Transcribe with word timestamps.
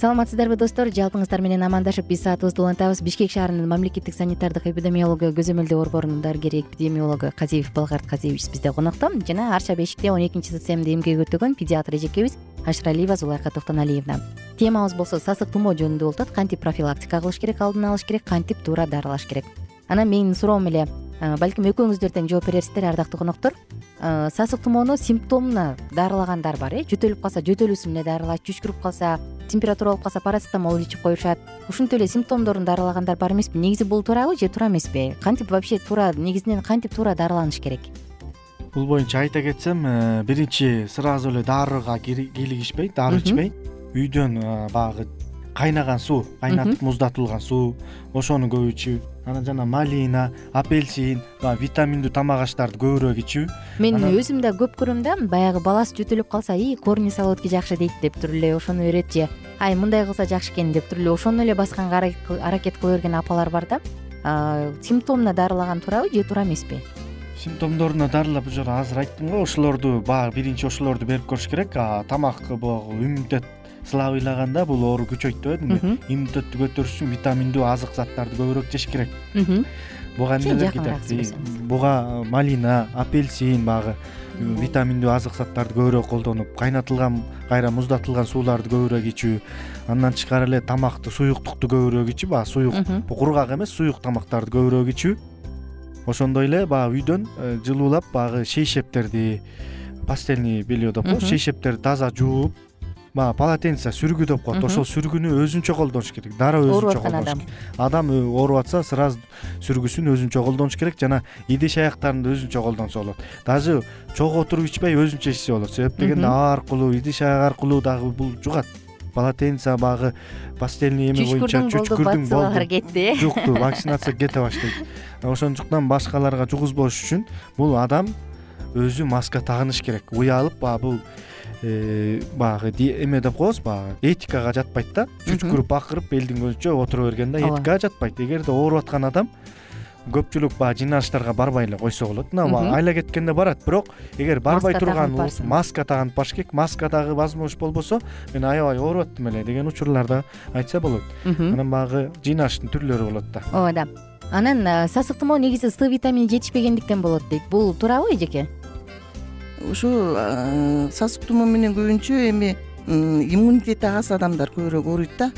саламатсыздарбы 0.00 0.56
достор? 0.56 0.88
Жалпыңыздар 0.88 1.42
менен 1.44 1.60
амандашып 1.66 2.06
биз 2.08 2.22
саатыбызды 2.24 2.62
улантабыз. 2.62 3.02
Бишкек 3.04 3.28
шаарынын 3.34 3.68
мамлекеттик 3.68 4.14
санитардык 4.16 4.70
эпидемиология 4.70 5.28
көзөмөлдөө 5.36 5.76
борборунун 5.76 6.22
дарыгери 6.24 6.62
эпидемиологу 6.62 7.34
казиев 7.36 7.68
балгарт 7.76 8.06
казиевич 8.08 8.48
бизде 8.48 8.72
конокто. 8.72 9.10
Жана 9.28 9.54
арча 9.54 9.76
бешикте 9.76 10.10
он 10.10 10.24
экинчи 10.24 10.56
зцмде 10.56 10.94
эмгек 10.94 11.20
өтөгөн 11.26 11.52
педиатр 11.54 11.98
эжекебиз 12.00 12.38
ашыралиева 12.64 13.16
зулайка 13.16 13.50
токтоналиевна. 13.50 14.22
Темабыз 14.56 14.96
болсо 14.96 15.20
сасык 15.20 15.52
тумоо 15.52 15.74
жөнүндө 15.76 16.08
болуп 16.08 16.16
атат 16.16 16.32
кантип 16.32 16.64
профилактика 16.64 17.20
кылыш 17.20 17.36
керек 17.36 17.60
алдын 17.60 17.90
алыш 17.92 18.06
керек 18.08 18.24
кантип 18.24 18.56
туура 18.64 18.86
дарылаш 18.86 19.28
керек. 19.28 19.44
Анан 19.86 20.08
менин 20.08 20.34
суроом 20.34 20.66
эле 20.68 20.88
балким 21.20 21.66
экөөңүздөр 21.68 22.12
тең 22.14 22.28
жооп 22.30 22.46
берерсиздер 22.48 22.86
ардактуу 22.88 23.20
коноктор. 23.20 23.54
Сасык 24.00 24.62
тумоону 24.64 24.96
симптомуна 24.96 25.76
дарылагандар 25.92 26.56
бар 26.56 26.74
э 26.74 26.84
жөтөлүп 26.88 27.20
калса 27.20 27.42
жөтөлүүсү 27.44 27.88
менен 27.88 28.06
дарылайт 28.06 28.42
түшкүрүп 28.46 28.80
калса 28.82 29.18
температура 29.48 29.90
болуп 29.90 30.04
калса 30.04 30.20
парацетамол 30.20 30.80
ичип 30.80 31.02
коюшат. 31.02 31.38
Ушинтип 31.68 32.00
эле 32.00 32.08
симптомдорун 32.08 32.64
дарылагандар 32.64 33.18
бар 33.18 33.32
эмеспи? 33.32 33.58
Негизи 33.58 33.84
бул 33.84 34.02
туурабы 34.02 34.36
же 34.36 34.48
туура 34.48 34.68
эмеспи? 34.68 35.14
Кантип 35.20 35.50
вообще 35.50 35.78
туура 35.78 36.12
негизинен 36.16 36.62
кантип 36.62 36.94
туура 36.94 37.14
дарыланыш 37.14 37.60
керек? 37.60 37.80
Бул 38.72 38.86
боюнча 38.86 39.20
айта 39.20 39.42
кетсем 39.42 39.84
э, 39.84 40.22
биринчи 40.22 40.86
сразу 40.88 41.30
эле 41.30 41.42
дарыга 41.42 41.98
кийлигишпей 41.98 42.88
дары 42.88 43.18
ичпей 43.18 43.52
үйдөн 43.94 44.38
э, 44.38 44.68
баягы 44.70 45.08
кайнаган 45.60 45.98
суу 46.00 46.24
кайнатып 46.40 46.82
муздатылган 46.82 47.40
суу 47.40 47.74
ошону 48.14 48.48
көп 48.48 48.70
ичүү. 48.72 48.98
Анан 49.26 49.44
жана 49.44 49.66
малина 49.68 50.30
апельсин 50.56 51.20
баягы 51.42 51.66
витаминдүү 51.66 52.10
тамак 52.16 52.40
аштарды 52.46 52.80
көбүрөөк 52.80 53.20
ичүү. 53.20 53.44
Мен 53.78 54.00
өзүм 54.08 54.40
да 54.40 54.54
көп 54.56 54.78
көрөм 54.80 55.02
да 55.04 55.16
баягы 55.20 55.60
баласы 55.60 55.94
жөтөлүп 56.00 56.30
калса 56.32 56.56
ии 56.56 56.76
корни 56.76 57.10
солодкий 57.10 57.52
жакшы 57.52 57.76
дейт 57.76 57.92
деп 58.02 58.16
туруп 58.16 58.36
эле 58.40 58.54
ошону 58.56 58.86
берет 58.88 59.12
же 59.12 59.28
ай 59.60 59.76
мындай 59.76 60.06
кылса 60.06 60.24
жакшы 60.24 60.52
экен 60.52 60.72
деп 60.72 60.88
туруп 60.88 61.02
эле 61.02 61.12
ошону 61.12 61.42
эле 61.42 61.54
басканга 61.54 62.00
аракет 62.42 62.78
кыла 62.78 62.96
берген 62.96 63.14
апалар 63.14 63.50
бар 63.50 63.66
да. 63.68 63.80
Симптомуна 64.82 65.34
дарылаган 65.34 65.80
туурабы 65.80 66.10
же 66.12 66.24
туура 66.24 66.42
эмеспи 66.44 66.80
симптомдоруна 67.40 68.08
дарылап 68.08 68.46
уже 68.46 68.62
азыр 68.62 68.98
айттым 68.98 69.28
го 69.28 69.42
ошолорду 69.42 70.02
баягы 70.06 70.36
биринчи 70.36 70.66
ошолорду 70.66 71.06
берип 71.06 71.24
көрүш 71.24 71.48
керек. 71.48 71.72
Тамак 72.08 72.42
баягы 72.48 73.00
иммунитет 73.00 73.44
слабыйлаганда 73.86 74.66
бул 74.66 74.84
оору 74.84 75.06
күчөйт 75.08 75.40
деп 75.40 75.60
атпаймынбы 75.60 75.98
иммунитетти 76.08 76.58
көтөрүш 76.60 76.96
үчүн 76.96 77.10
витаминдүү 77.14 77.64
азык 77.64 77.94
заттарды 77.96 78.36
көбүрөөк 78.36 78.70
жеш 78.72 78.86
керек. 78.90 79.08
Буга 80.16 80.36
эмнелер 80.36 80.72
кетет 80.72 81.34
буга 81.68 82.24
малина 82.28 82.88
апельсин 82.94 83.64
баягы 83.64 83.94
витаминдүү 84.38 85.10
азык 85.10 85.34
заттарды 85.36 85.74
көбүрөөк 85.74 86.08
колдонуп 86.08 86.54
кайнатылган 86.58 87.22
кайра 87.48 87.70
муздатылган 87.70 88.26
сууларды 88.26 88.70
көбүрөөк 88.72 89.06
ичүү 89.12 89.40
андан 89.88 90.12
тышкары 90.12 90.48
эле 90.48 90.60
тамакты 90.60 91.10
суюктукту 91.10 91.68
көбүрөөк 91.68 92.10
ичип 92.10 92.30
баягы 92.30 92.50
суюк 92.50 92.74
кургак 93.08 93.52
эмес 93.56 93.70
суюк 93.70 94.00
тамактарды 94.02 94.50
көбүрөөк 94.56 94.90
ичүү. 94.94 95.16
Ошондой 96.06 96.46
эле 96.46 96.66
баягы 96.66 97.00
үйдөн 97.00 97.26
э, 97.38 97.58
жылуулап 97.64 98.04
баягы 98.12 98.44
шейшептерди 98.44 99.42
постельный 100.06 100.62
белье 100.62 100.92
деп 100.92 101.04
коебуз 101.04 101.28
шейшептерди 101.28 101.82
таза 101.82 102.10
жууп 102.10 102.52
баягы 103.14 103.36
полотенце 103.38 103.90
сүргү 103.94 104.26
деп 104.28 104.44
коет. 104.44 104.62
Ошол 104.64 104.84
сүргүнү 104.86 105.32
өзүнчө 105.42 105.74
колдонуш 105.74 106.12
керек. 106.14 106.36
Дароо 106.38 106.62
өзүнчө 106.66 107.02
колдонуш 107.02 107.40
керек. 107.40 107.54
Адам 107.78 108.10
ооруп 108.10 108.60
атса 108.62 108.82
сразу 108.86 109.18
сүргүсүн 109.66 110.12
өзүнчө 110.14 110.42
колдонуш 110.46 110.76
керек 110.78 110.98
жана 111.00 111.22
идиш 111.48 111.78
аяктарын 111.82 112.22
өзүнчө 112.30 112.62
колдонсо 112.62 113.02
болот. 113.02 113.24
Даже 113.46 113.80
чогуу 114.14 114.44
отуруп 114.44 114.70
ичпей 114.70 114.94
өзүнчө 114.94 115.34
ичсе 115.34 115.52
болот. 115.52 115.74
Себеп 115.74 115.98
дегенде 115.98 116.28
а 116.28 116.52
аркылуу 116.54 116.92
идиш 116.94 117.22
аяк 117.22 117.50
аркылуу 117.52 117.80
дагы 117.82 118.12
бул 118.14 118.36
жугат. 118.44 118.66
Полотенце 119.14 119.74
баягы 119.76 120.14
постельный 120.60 121.10
эме 121.10 121.26
боюнча 121.26 121.64
чүчкүрдүн 121.66 122.28
болду. 122.28 122.66
кетти. 122.68 123.10
Э 123.10 123.14
жукту 123.16 123.54
вакцинация 123.58 124.14
кете 124.14 124.38
баштайт. 124.38 124.86
Ошондуктан 125.22 125.88
башкаларга 125.88 126.46
жугузбош 126.46 126.94
үчүн 127.02 127.26
бул 127.56 127.74
адам 127.76 128.06
өзү 128.74 129.04
маска 129.04 129.40
тагыныш 129.40 129.82
керек. 129.82 130.12
Уялып 130.12 130.60
баягы 130.60 130.82
бул 130.82 131.00
Э, 131.00 131.29
баягы 131.62 132.72
эме 133.02 133.20
деп 133.20 133.36
коебуз 133.36 133.60
баягы 133.60 133.96
этикага 134.02 134.52
жатпайт 134.54 134.92
да. 134.94 135.06
Чүчкүрүп 135.26 135.68
бакырып 135.68 136.12
элдин 136.12 136.40
көзүнчө 136.40 136.74
отура 136.80 137.10
берген 137.10 137.32
да 137.32 137.40
этикага 137.40 137.86
жатпайт. 137.86 138.20
Эгерде 138.20 138.52
ооруп 138.52 138.84
аткан 138.84 139.04
адам 139.04 139.28
көпчүлүк 140.10 140.56
баягы 140.58 140.84
жыйналыштарга 140.84 141.34
барбай 141.36 141.66
эле 141.66 141.76
койсо 141.78 142.06
болот 142.06 142.32
мына 142.32 142.74
айла 142.74 142.94
кеткенде 142.94 143.34
барат. 143.34 143.64
Бирок 143.66 143.90
эгер 144.18 144.40
барбай 144.40 144.74
турган 144.74 145.16
маска 145.44 145.84
тагынып 145.84 146.16
барыш 146.16 146.32
керек 146.32 146.52
маска 146.52 146.88
дагы 146.88 147.14
возможность 147.14 147.58
болбосо 147.60 148.00
мен 148.34 148.44
аябай 148.44 148.78
ооруп 148.78 149.08
аттым 149.08 149.28
эле 149.28 149.44
деген 149.44 149.66
учурлар 149.66 150.06
да 150.06 150.24
айтса 150.54 150.80
болот. 150.80 151.02
Анан 151.24 151.70
баягы 151.70 152.10
жыйналыштын 152.24 152.72
түрлөрү 152.72 153.10
болот 153.10 153.30
да. 153.32 153.42
Ооба 153.52 153.86
анан 154.32 154.66
э, 154.66 154.88
сасык 154.88 155.18
тумоо 155.18 155.36
негизи 155.36 155.70
с 155.70 155.78
витамини 155.78 156.28
жетишпегендиктен 156.28 157.02
болот 157.02 157.22
дейт. 157.30 157.42
Бул 157.50 157.74
туурабы 157.74 158.14
эжеке 158.14 158.48
ушу 159.68 160.16
сасык 160.92 161.26
тумоо 161.28 161.46
менен 161.46 161.74
көбүнчө 161.76 162.28
эми 162.30 162.56
иммунитети 162.88 163.86
аз 163.86 164.10
адамдар 164.14 164.50
көбүрөөк 164.54 164.86
ооруйт 164.86 165.12
да. 165.18 165.30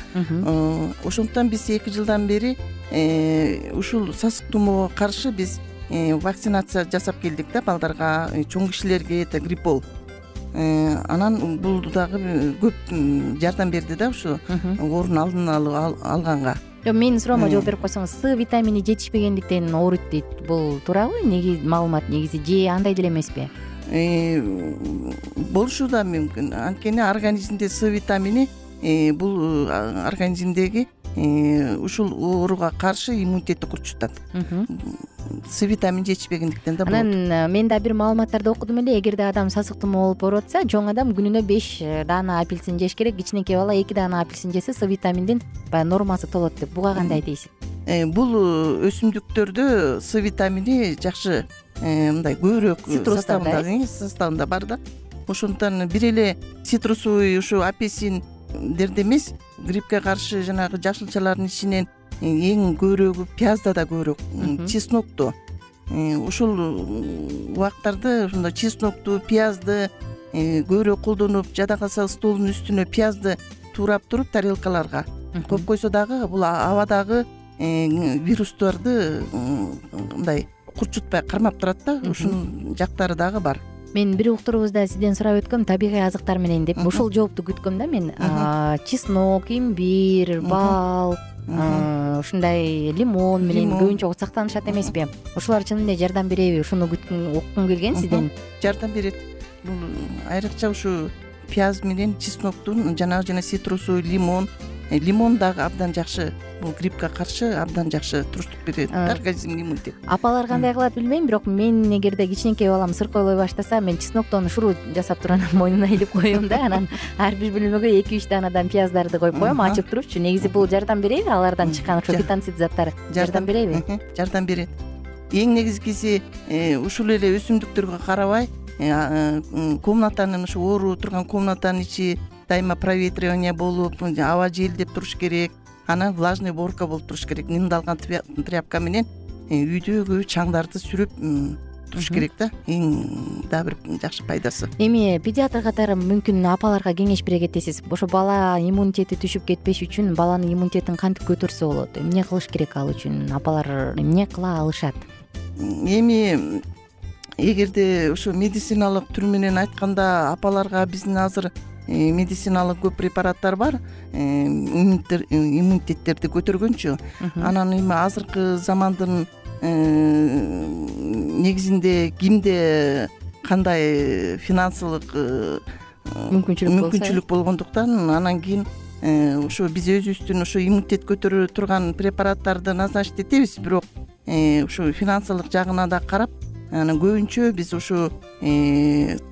Ошондуктан 1.05 1.49
биз 1.49 1.67
эки 1.69 1.91
жылдан 1.93 2.27
бери 2.27 2.57
э, 2.91 3.71
ушул 3.73 4.13
сасык 4.13 4.47
тумоого 4.51 4.89
каршы 4.95 5.31
биз 5.31 5.59
э, 5.89 6.13
вакцинация 6.15 6.87
жасап 6.91 7.19
келдик 7.21 7.47
да 7.53 7.61
балдарга. 7.61 8.29
Э, 8.33 8.43
чоң 8.43 8.69
кишилерге 8.69 9.23
это 9.23 9.39
гриппол 9.39 9.83
анан 10.53 11.57
бул 11.57 11.81
дагы 11.81 12.53
көп 12.61 12.73
жардам 13.41 13.71
берди 13.71 13.95
да 13.95 14.09
ушу 14.09 14.39
оорунун 14.79 15.49
алдын 15.49 15.49
алганга. 15.49 16.55
Жок 16.85 16.93
менин 16.93 17.19
суроомо 17.19 17.49
жооп 17.49 17.65
берип 17.65 17.81
койсоңуз. 17.81 18.11
С 18.21 18.35
витамини 18.37 18.83
жетишпегендиктен 18.85 19.73
ооруйт 19.73 20.09
дейт 20.11 20.45
бул 20.47 20.79
туурабы 20.85 21.23
маалымат 21.63 22.09
негизи 22.09 22.43
же 22.45 22.67
андай 22.69 22.93
деле 22.93 23.09
эмеспи? 23.09 23.49
э, 23.49 23.72
болушу 25.53 25.87
да 25.87 26.03
мүмкүн. 26.03 26.53
Анткени 26.53 27.01
организмде 27.01 27.69
с 27.69 27.81
витамини 27.89 28.49
э, 28.81 29.11
бул 29.13 29.69
организмдеги 29.69 30.87
ушул 31.15 32.09
ооруга 32.13 32.71
каршы 32.79 33.13
иммунитетти 33.21 33.67
курчутат 33.67 34.11
с 35.49 35.61
витамини 35.61 36.05
жетишпегендиктен 36.05 36.75
да 36.75 36.85
болот. 36.85 36.99
Анан 36.99 37.31
э, 37.31 37.47
мен 37.47 37.67
дагы 37.67 37.83
бир 37.83 37.93
маалыматтарды 37.93 38.49
окудум 38.49 38.79
эле. 38.79 38.99
Эгерде 38.99 39.23
адам 39.23 39.49
сасык 39.49 39.79
тумоо 39.79 40.13
болуп 40.13 40.23
ооруп 40.23 40.45
атса 40.45 40.63
чоң 40.67 40.89
адам 40.91 41.13
күнүнө 41.15 41.41
беш 41.47 41.81
э, 41.81 42.03
даана 42.05 42.39
апельсин 42.41 42.79
жеш 42.79 42.95
керек. 42.95 43.15
Кичинекей 43.17 43.55
бала 43.55 43.75
эки 43.75 43.93
даана 43.93 44.21
апельсин 44.21 44.51
жесе 44.51 44.73
с 44.73 44.85
витаминдин 44.85 45.41
баягы 45.71 45.89
нормасы 45.89 46.27
толот 46.27 46.55
деп. 46.59 46.73
Буга 46.73 46.93
кандай 46.95 47.21
дейсиз 47.21 47.47
э, 47.47 47.52
бул 47.85 48.35
өсүмдүктөрдө 48.87 49.99
с 49.99 50.21
витамини 50.23 50.93
жакшы 51.01 51.43
мындай 51.81 52.37
көбүрөөк 52.39 52.85
составында 53.03 53.63
составында 53.87 54.47
бар 54.47 54.67
да. 54.67 54.79
Ошондуктан 55.27 55.87
бир 55.87 56.05
эле 56.11 56.27
цитрусовый 56.63 57.37
ушу 57.37 57.61
апельсиндерде 57.63 59.01
эмес 59.01 59.33
гриппке 59.59 60.01
каршы 60.01 60.43
жанагы 60.43 60.79
жашылчалардын 60.83 61.47
ичинен 61.47 61.87
эң 62.21 62.75
көбүрөөгү 62.79 63.27
пиязда 63.37 63.73
да 63.73 63.83
көбүрөөк 63.87 64.67
чеснокто. 64.67 65.33
Э, 65.89 66.15
ушул 66.15 66.55
убактарды 67.51 68.25
ошондой 68.25 68.53
чеснокту 68.53 69.19
пиязды 69.19 69.89
э, 70.31 70.63
көбүрөөк 70.63 71.03
колдонуп 71.03 71.51
жада 71.53 71.77
калса 71.77 72.07
столдун 72.07 72.53
үстүнө 72.53 72.85
пиязды 72.87 73.37
туурап 73.75 74.07
туруп 74.07 74.31
тарелкаларга. 74.31 75.05
Коюп 75.49 75.65
койсо 75.65 75.89
дагы 75.89 76.25
бул 76.27 76.43
абадагы 76.45 77.23
э, 77.23 77.25
вирустарды 77.59 79.23
мындай 79.31 80.47
курчутпай 80.77 81.21
кармап 81.21 81.59
турат 81.59 81.77
да 81.85 81.99
ушунун 82.09 82.75
жактары 82.77 83.15
дагы 83.15 83.39
бар. 83.39 83.59
Мен 83.93 84.15
бир 84.17 84.31
уктуруубузда 84.33 84.87
сизден 84.87 85.13
сурап 85.15 85.37
өткөм 85.43 85.65
табигый 85.69 86.01
азыктар 86.01 86.39
менен 86.41 86.65
деп 86.65 86.79
ушул 86.85 87.11
жоопту 87.13 87.43
күткөм 87.45 87.77
да 87.77 87.85
мен. 87.85 88.11
Чеснок 88.87 89.51
имбирь 89.51 90.39
бал 90.41 91.15
ушундай 92.19 92.91
лимон 92.97 93.45
менен 93.45 93.75
көбүнчө 93.77 94.09
сактанышат 94.17 94.67
эмеспи 94.71 95.05
ушулар 95.35 95.63
чын 95.63 95.83
эле 95.85 95.97
жардам 95.97 96.27
береби 96.27 96.61
ушуну 96.61 96.89
уккум 96.89 97.67
келген 97.67 97.95
сизден. 97.95 98.31
Жардам 98.63 98.91
берет. 98.91 99.15
Бул 99.63 99.77
айрыкча 100.29 100.69
ушу 100.69 101.09
пияз 101.49 101.83
менен 101.83 102.17
чесноктун 102.17 102.97
жанагы 102.97 103.27
жана 103.27 103.41
цитрусовый 103.41 104.01
лимон 104.01 104.49
Э, 104.49 104.72
лимон 104.99 105.37
дагы 105.37 105.61
абдан 105.61 105.93
жакшы 105.93 106.33
бул 106.61 106.73
гриппке 106.79 107.09
каршы 107.09 107.53
абдан 107.53 107.91
жакшы 107.91 108.23
туруштук 108.31 108.59
берет 108.65 108.91
организмге 108.91 109.61
иммунитет 109.61 109.95
апалар 110.07 110.47
кандай 110.47 110.73
кылат 110.73 110.95
билбейм 110.95 111.27
бирок 111.27 111.45
мен 111.45 111.83
эгерде 111.97 112.27
кичинекей 112.27 112.69
балам 112.69 112.93
сыркойлой 112.93 113.35
баштаса 113.35 113.81
мен 113.81 113.97
чесноктон 113.97 114.49
шуру 114.49 114.75
жасап 114.95 115.19
туруп 115.19 115.37
анан 115.37 115.49
мойнуна 115.53 115.85
илип 115.85 116.11
коем 116.11 116.47
да 116.47 116.65
анан 116.65 116.87
ар 117.17 117.35
бир 117.35 117.53
бөлмөгө 117.53 117.99
эки 117.99 118.17
үч 118.17 118.27
даанадан 118.29 118.69
пияздарды 118.69 119.19
коюп 119.19 119.39
коем 119.39 119.61
ачып 119.61 119.89
турупчу 119.89 120.19
негизи 120.19 120.47
бул 120.47 120.67
жардам 120.67 121.01
береби 121.01 121.29
алардан 121.29 121.73
чыккан 121.73 121.99
ошо 121.99 122.13
фитонцид 122.13 122.57
заттар 122.57 122.93
жардам 123.13 123.45
береби? 123.45 123.83
Жардам 124.17 124.45
берет. 124.45 124.69
Эң 125.33 125.55
негизгиси 125.55 126.21
э, 126.47 126.77
ушул 126.77 127.09
эле 127.09 127.31
өсүмдүктөргө 127.37 127.97
карабай 128.05 128.47
э, 128.77 129.41
комнатанын 129.81 130.45
ушу 130.45 130.61
оору 130.61 130.95
турган 130.95 131.25
комнатанын 131.25 131.81
ичи 131.81 132.19
дайыма 132.49 132.75
проветривание 132.75 133.53
болуп 133.53 134.01
аба 134.01 134.49
желдеп 134.49 134.93
туруш 134.93 135.15
керек 135.15 135.51
анан 135.87 136.13
влажный 136.13 136.51
уборка 136.51 136.87
болуп 136.87 137.07
туруш 137.07 137.25
керек 137.25 137.49
нымдалган 137.49 137.97
тряпка 137.97 138.79
менен 138.79 139.05
э, 139.49 139.63
үйдөгү 139.63 140.23
чаңдарды 140.23 140.79
сүрүп 140.79 141.11
туруш 141.93 142.09
керек 142.09 142.33
да. 142.39 142.49
Эң 142.67 143.45
дагы 143.51 143.73
бир 143.73 143.99
жакшы 144.01 144.25
пайдасы. 144.27 144.69
Эми 144.81 145.19
педиатр 145.23 145.61
катары 145.65 145.95
мүмкүн 145.99 146.41
апаларга 146.49 146.93
кеңеш 146.97 147.23
бере 147.25 147.43
кетесиз 147.45 147.83
ошо 147.89 148.07
бала 148.09 148.57
иммунитети 148.59 149.17
түшүп 149.19 149.45
кетпеш 149.51 149.83
үчүн 149.85 150.13
баланын 150.17 150.51
иммунитетин 150.55 150.97
кантип 150.97 151.27
көтөрсө 151.29 151.69
болот? 151.69 151.97
Эмне 152.01 152.25
кылыш 152.25 152.49
керек 152.51 152.75
ал 152.77 152.89
үчүн? 152.93 153.27
Апалар 153.35 153.93
эмне 153.97 154.25
кыла 154.27 154.57
алышат? 154.61 154.95
Эми 155.59 156.63
эгерде 157.37 158.09
ушу 158.13 158.33
медициналык 158.33 159.11
түр 159.13 159.29
менен 159.29 159.61
айтканда 159.61 160.31
апаларга 160.31 160.85
биздин 160.85 161.17
азыр 161.17 161.51
медициналык 161.87 162.79
көп 162.83 162.95
препараттар 162.97 163.55
бар. 163.55 163.79
Э, 164.13 164.45
иммунитеттерди 164.47 166.27
көтөргөнчү. 166.31 166.97
Анан 167.43 167.73
эми 167.75 167.93
азыркы 167.93 168.57
замандын 168.57 169.27
э, 169.61 169.69
негизинде 171.43 172.13
кимде 172.19 173.09
кандай 173.43 174.37
финансылык 174.37 175.15
мүмкүнчүлүк 176.13 177.27
болгондуктан 177.27 178.09
анан 178.11 178.41
кийин 178.41 178.65
ушу 179.43 179.67
биз 179.67 179.87
өзүбүздүн 179.91 180.41
ушу 180.43 180.59
иммунитет 180.63 181.03
көтөрө 181.07 181.47
турган 181.51 181.93
препараттарды 181.93 182.73
назначить 182.73 183.19
этебиз. 183.19 183.57
Бирок 183.59 183.83
ушу 184.25 184.93
финансылык 184.93 185.51
жагына 185.51 185.87
да 185.87 185.99
карап 185.99 186.31
анан 186.71 186.99
көбүнчө 186.99 187.51
биз 187.51 187.73
ушу 187.73 188.11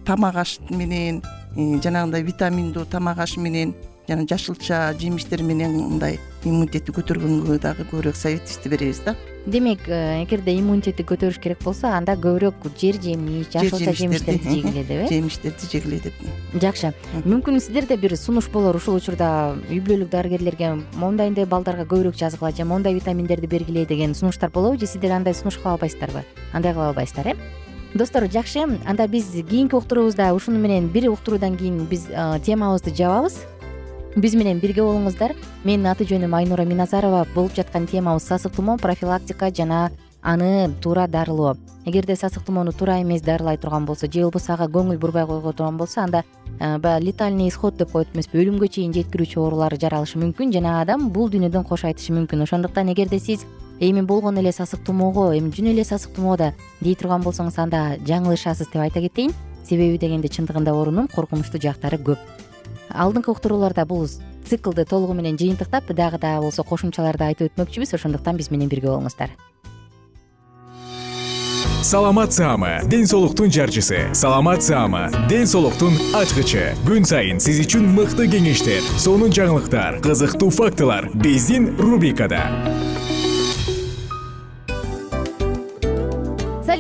тамак 0.06 0.36
аш 0.36 0.60
менен 0.70 1.22
Э, 1.22 1.41
жанагындай 1.56 2.24
витаминдүү 2.24 2.86
тамак 2.92 3.20
аш 3.20 3.38
менен 3.38 3.74
жана 4.08 4.26
жашылча 4.28 4.94
жемиштер 5.00 5.44
менен 5.44 5.76
мындай 5.78 6.18
иммунитетти 6.44 6.94
көтөргөнгө 6.96 7.60
дагы 7.62 7.86
көбүрөөк 7.92 8.18
советибизди 8.18 8.72
беребиз 8.72 9.02
да. 9.06 9.16
Демек 9.46 9.88
э, 9.88 10.24
эгерде 10.24 10.56
иммунитетти 10.58 11.06
көтөрүш 11.06 11.40
керек 11.42 11.62
болсо 11.64 11.92
анда 11.94 12.16
көбүрөөк 12.18 12.66
жер 12.82 12.98
жемиш 13.02 13.52
жашылча 13.54 13.94
жемиштерди 13.94 14.50
жегиле 14.50 14.84
деп 14.84 15.06
э? 15.06 15.08
жемиштерди 15.12 15.70
жегиле 15.72 16.02
деп 16.02 16.62
жакшы 16.62 16.94
мүмкүн 17.26 17.62
сиздерде 17.62 17.98
бир 18.02 18.18
сунуш 18.18 18.50
болор 18.54 18.80
ушул 18.82 18.98
учурда 18.98 19.56
үй 19.70 19.80
бүлөлүк 19.80 20.12
дарыгерлерге 20.12 20.76
моундай 20.98 21.32
балдарга 21.46 21.86
көбүрөөк 21.86 22.18
жазгыла 22.18 22.52
же 22.52 22.66
моундай 22.66 22.98
витаминдерди 22.98 23.48
бергиле 23.48 23.86
деген 23.86 24.16
сунуштар 24.16 24.50
болобу 24.50 24.80
же 24.80 24.88
сиздер 24.88 25.12
андай 25.12 25.36
сунуш 25.36 25.58
кыла 25.58 25.74
албайсыздарбы? 25.74 26.26
Андай 26.54 26.74
кыла 26.74 26.90
албайсыздар 26.90 27.36
э 27.36 27.36
достор 27.94 28.30
жакшы. 28.32 28.80
Анда 28.86 29.08
биз 29.08 29.32
кийинки 29.32 29.76
уктуруубузда 29.76 30.34
ушуну 30.34 30.60
менен 30.60 30.88
бир 30.88 31.10
уктуруудан 31.10 31.58
кийин 31.58 31.86
биз 31.86 32.08
темабызды 32.46 32.96
жабабыз. 32.96 33.46
Биз 34.16 34.36
менен 34.36 34.60
бирге 34.60 34.82
болуңуздар. 34.84 35.36
Менин 35.64 35.88
аты 35.88 36.04
жөнүм 36.04 36.36
айнура 36.36 36.66
миназарова. 36.66 37.26
Болуп 37.36 37.56
жаткан 37.56 37.88
темабыз 37.88 38.24
сасык 38.28 38.56
тумоо 38.56 38.78
профилактика 38.78 39.52
жана 39.56 39.92
аны 40.22 40.70
туура 40.82 41.08
дарылоо. 41.08 41.56
Эгерде 41.86 42.16
сасык 42.16 42.44
тумоону 42.44 42.72
туура 42.72 43.02
эмес 43.02 43.22
дарылай 43.22 43.58
турган 43.58 43.86
болсо 43.86 44.12
же 44.12 44.22
болбосо 44.22 44.54
ага 44.54 44.68
көңүл 44.68 45.00
бурбай 45.00 45.26
койгон 45.26 45.78
болсо 45.78 46.02
анда 46.02 46.24
баягы 46.60 47.06
летальный 47.06 47.48
исход 47.48 47.78
деп 47.78 47.92
коет 47.92 48.10
эмеспи. 48.14 48.38
Өлүмгө 48.38 48.68
чейин 48.68 48.94
жеткирүүчү 48.94 49.40
оорулар 49.40 49.74
жаралышы 49.80 50.20
мүмкүн 50.20 50.54
жана 50.54 50.82
адам 50.82 51.10
бул 51.10 51.30
дүйнөдөн 51.32 51.64
кош 51.66 51.86
айтышы 51.86 52.14
мүмкүн. 52.14 52.44
Ошондуктан 52.44 52.92
эгерде 52.94 53.18
сиз 53.18 53.48
эми 53.82 54.02
болгон 54.02 54.38
эле 54.38 54.52
сасык 54.52 54.84
тумоого 54.86 55.32
эми 55.38 55.52
жөн 55.52 55.72
эле 55.74 55.84
сасык 55.84 56.14
тумоо 56.14 56.38
да 56.38 56.54
дей 56.82 56.96
турган 56.96 57.24
болсоңуз 57.26 57.58
анда 57.58 57.98
жаңылышасыз 58.06 58.70
деп 58.70 58.82
айта 58.86 59.02
кетейин. 59.02 59.34
Себеби 59.68 59.98
дегенде 59.98 60.30
чындыгында 60.30 60.74
оорунун 60.74 61.08
коркунучтуу 61.10 61.62
жактары 61.62 61.98
көп. 61.98 62.20
Алдыңкы 62.94 63.32
уктурууларда 63.34 63.86
бул 63.86 64.08
циклды 64.46 64.86
толугу 64.86 65.14
менен 65.14 65.38
жыйынтыктап 65.38 65.90
дагы 65.94 66.20
да 66.20 66.40
болсо 66.42 66.64
кошумчаларды 66.64 67.26
айтып 67.26 67.52
өтмөкчүбүз 67.52 67.96
ошондуктан 67.98 68.38
биз 68.38 68.52
менен 68.52 68.70
бирге 68.70 68.92
болуңуздар. 68.92 69.34
Саламат 71.82 72.32
саама 72.34 72.84
ден 72.86 73.08
соолуктун 73.08 73.50
жарчысы. 73.50 74.14
Саламат 74.14 74.62
саама 74.62 75.10
ден 75.28 75.48
соолуктун 75.48 75.98
ачкычы. 76.14 76.76
Күн 76.86 77.08
сайын 77.10 77.42
сиз 77.42 77.64
үчүн 77.66 77.90
мыкты 77.96 78.30
кеңештер 78.30 78.86
сонун 79.02 79.34
жаңылыктар 79.34 79.98
кызыктуу 80.06 80.52
фактылар. 80.54 81.10
Биздин 81.16 81.72
рубрикада 81.82 82.46